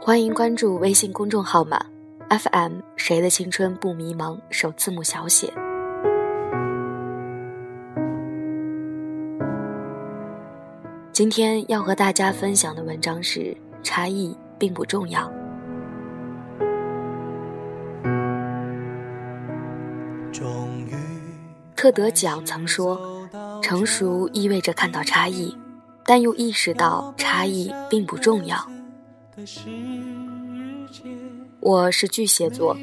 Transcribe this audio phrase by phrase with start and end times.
[0.00, 1.84] 欢迎关注微信公众号码
[2.30, 5.52] FM 谁的青春不迷茫，首字母小写。
[11.12, 15.30] 今天要和大家分享的文章是：差异并不重要。
[21.74, 23.28] 特德·奖曾说
[23.60, 25.54] ：“成熟意味着看到差异，
[26.04, 28.56] 但又意识到差异并不重要。”
[31.60, 32.76] 我是巨蟹座，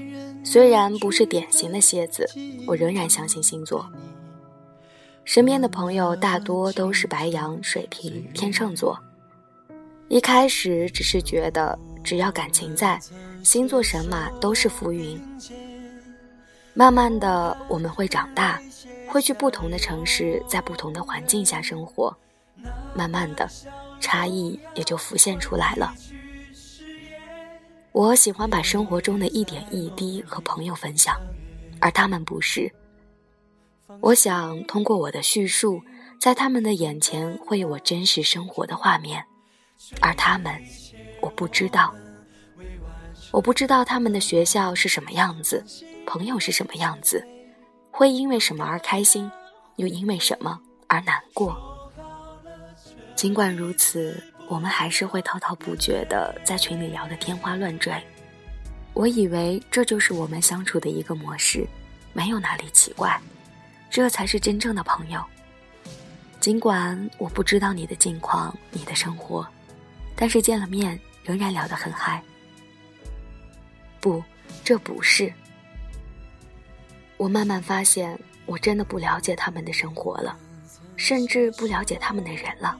[0.44, 2.26] 虽然不是典型的蝎子，
[2.66, 3.86] 我仍然相信星座。
[5.26, 8.98] 身边的朋友大多都是白羊、水瓶、天秤座。
[10.08, 12.98] 一开始只是觉得，只要感情在，
[13.44, 15.20] 星座神马都是浮云。
[16.74, 18.62] 慢慢的，我们会长大，
[19.08, 22.16] 会去不同的城市，在不同的环境下生活。
[22.94, 23.50] 慢慢的，
[24.00, 25.94] 差异也就浮现出来了。
[27.96, 31.16] 我喜欢把生活中的一点一滴和朋友分享，
[31.80, 32.70] 而他们不是。
[34.02, 35.82] 我想通过我的叙述，
[36.20, 39.24] 在他们的眼前会有我真实生活的画面，
[40.02, 40.62] 而他们，
[41.22, 41.96] 我不知道。
[43.32, 45.64] 我不知道他们的学校是什么样子，
[46.06, 47.26] 朋友是什么样子，
[47.92, 49.32] 会因为什么而开心，
[49.78, 51.56] 又因为什么而难过。
[53.16, 57.94] 尽管如此，我们还是会滔滔不绝的在群里聊得天花乱坠。
[58.94, 61.68] 我以为这就是我们相处的一个模式，
[62.14, 63.20] 没有哪里奇怪。
[63.90, 65.24] 这才是真正的朋友。
[66.40, 69.48] 尽管我不知道你的近况、你的生活，
[70.16, 72.22] 但是见了面仍然聊得很嗨。
[74.00, 74.24] 不，
[74.64, 75.34] 这不是。
[77.18, 80.38] 我慢慢发现，我真的不了解他们的生活了，
[80.96, 82.78] 甚至不了解他们的人了。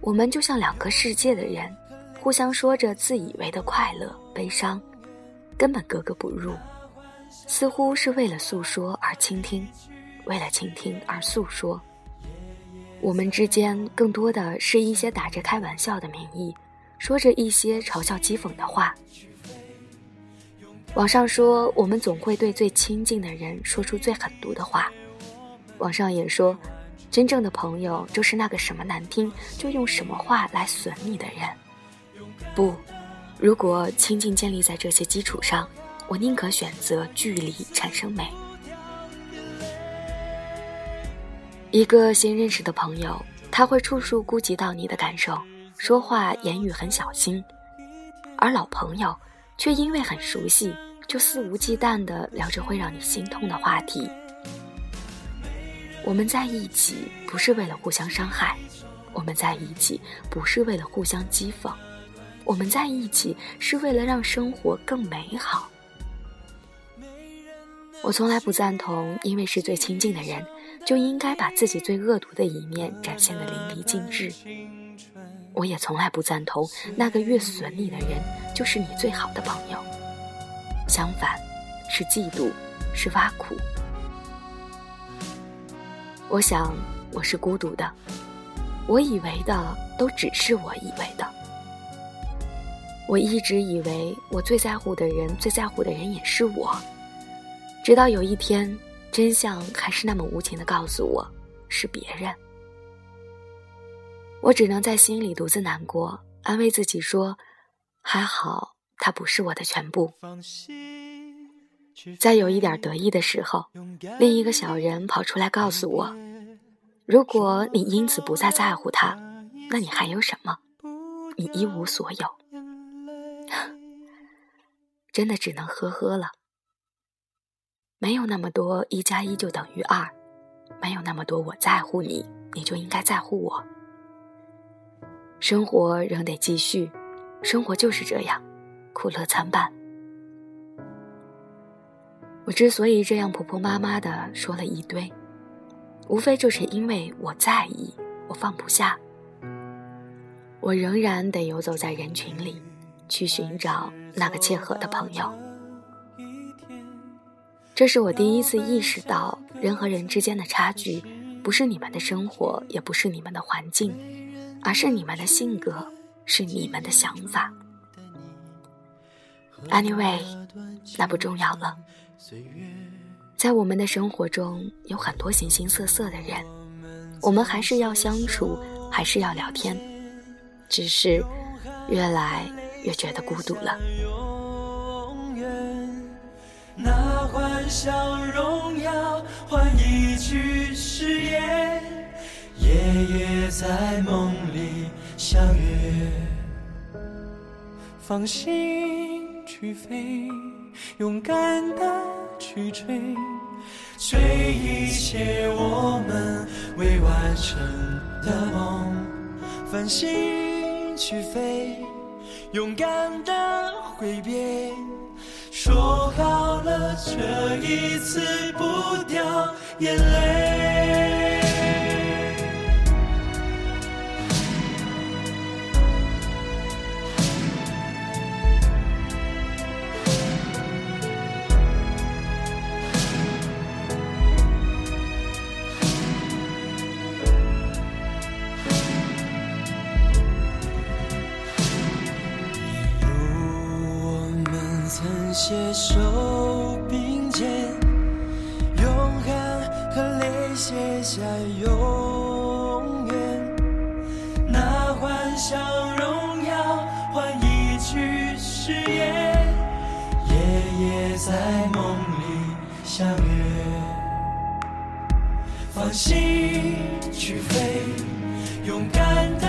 [0.00, 1.74] 我们就像两个世界的人，
[2.18, 4.80] 互相说着自以为的快乐、悲伤，
[5.58, 6.54] 根本格格不入，
[7.46, 9.66] 似乎是为了诉说而倾听。
[10.24, 11.80] 为了倾听而诉说，
[13.00, 16.54] 我们之间更多的是一些打着开玩笑的名义，
[16.98, 18.94] 说着一些嘲笑讥讽的话。
[20.94, 24.90] 网上说我们总会对最亲近的人说出最狠毒的话，
[25.78, 26.56] 网上也说，
[27.10, 31.48] 真正的朋友就是那个什么难听就用什么话来损你的人。
[32.54, 32.74] 不，
[33.38, 35.68] 如果亲近建立在这些基础上，
[36.06, 38.30] 我宁可选择距离产生美。
[41.72, 43.20] 一个新认识的朋友，
[43.50, 45.38] 他会处处顾及到你的感受，
[45.76, 47.42] 说话言语很小心；
[48.36, 49.16] 而老朋友
[49.56, 50.74] 却因为很熟悉，
[51.06, 54.08] 就肆无忌惮地聊着会让你心痛的话题。
[56.10, 58.58] 我们在一起不是为了互相伤害，
[59.12, 61.72] 我们在一起不是为了互相讥讽，
[62.42, 65.70] 我们在一起是为了让生活更美好。
[68.02, 70.44] 我从来不赞同，因为是最亲近的人。
[70.86, 74.32] 就应该把自己最恶毒的一面展现得淋漓尽致。
[75.52, 76.66] 我也从来不赞同
[76.96, 78.18] 那个越损你的人
[78.54, 79.78] 就是你最好的朋友。
[80.88, 81.38] 相反，
[81.90, 82.50] 是嫉妒，
[82.94, 83.54] 是挖苦。
[86.30, 86.74] 我想
[87.12, 87.90] 我是孤独的，
[88.86, 91.28] 我以为的都只是我以为的。
[93.08, 96.74] 我一直以为我最在乎的人，最在乎的人也是我。
[97.84, 98.74] 直到有一天。
[99.12, 101.28] 真相还是那么无情的告诉我，
[101.68, 102.32] 是别人。
[104.40, 107.36] 我只能在心里独自难过，安慰自己说
[108.00, 110.14] ：“还好，他不是我的全部。”
[112.18, 113.66] 在有一点得意的时候，
[114.18, 116.14] 另一个小人跑出来告诉我
[117.06, 119.18] ：“如果你因此不再在乎他，
[119.68, 120.58] 那你还有什么？
[121.36, 122.26] 你一无所有。
[125.12, 126.32] ”真的只能呵呵了。
[127.98, 130.08] 没有那么多一加一就等于二，
[130.80, 132.24] 没有那么多我在乎你，
[132.54, 133.62] 你就应该在乎我。
[135.38, 136.90] 生活仍得继续，
[137.42, 138.40] 生活就是这样，
[138.92, 139.70] 苦乐参半。
[142.50, 145.08] 我之所以这样婆婆妈妈的说了一堆，
[146.08, 147.94] 无非就是因为我在意，
[148.26, 148.98] 我放不下。
[150.58, 152.60] 我仍然得游走在人群里，
[153.08, 155.32] 去寻找那个切合的朋友。
[157.72, 161.00] 这是我第一次意识到，人和人之间的差距，
[161.44, 163.96] 不是你们的生活，也不是你们的环境，
[164.64, 165.86] 而是你们的性格，
[166.24, 167.52] 是你们的想法。
[169.68, 170.18] Anyway，
[170.98, 171.76] 那不重要了。
[173.36, 176.44] 在我们的生活中，有很多形形色色的人，
[177.22, 178.58] 我们还是要相处，
[178.90, 179.74] 还是要聊天，
[180.68, 181.24] 只是
[181.88, 182.44] 越来
[182.84, 183.78] 越觉得孤独了。
[186.76, 191.82] 那欢笑荣耀换一句誓言，
[192.58, 192.70] 夜
[193.04, 196.12] 夜在梦里相约。
[198.00, 200.28] 放心去飞，
[200.98, 201.84] 勇敢的
[202.38, 202.84] 去追，
[203.98, 204.20] 追
[204.52, 207.58] 一切我们未完成
[208.22, 208.94] 的梦。
[209.70, 211.76] 放心去飞，
[212.52, 214.72] 勇敢的挥别。
[215.50, 218.20] 说好了，这一次
[218.52, 221.19] 不掉眼泪。
[245.42, 245.96] 携手
[246.86, 247.48] 并肩，
[248.76, 248.86] 用
[249.22, 249.32] 汗
[249.90, 251.22] 和泪写下
[251.64, 253.14] 永远。
[254.46, 255.56] 那欢笑
[255.96, 256.84] 荣耀
[257.14, 259.34] 换一句誓言，
[260.28, 260.34] 夜
[260.78, 262.54] 夜在梦里
[262.84, 263.64] 相约。
[265.72, 266.76] 放心
[267.10, 267.80] 去飞，
[268.62, 269.48] 勇敢的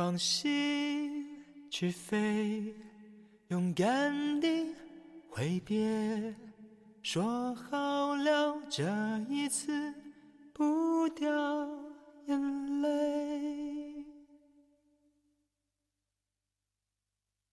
[0.00, 1.26] 放心
[1.68, 2.74] 去飞，
[3.48, 4.74] 勇敢地
[5.28, 6.34] 挥别，
[7.02, 8.82] 说好了这
[9.28, 9.92] 一次
[10.54, 11.28] 不掉
[12.24, 13.19] 眼泪。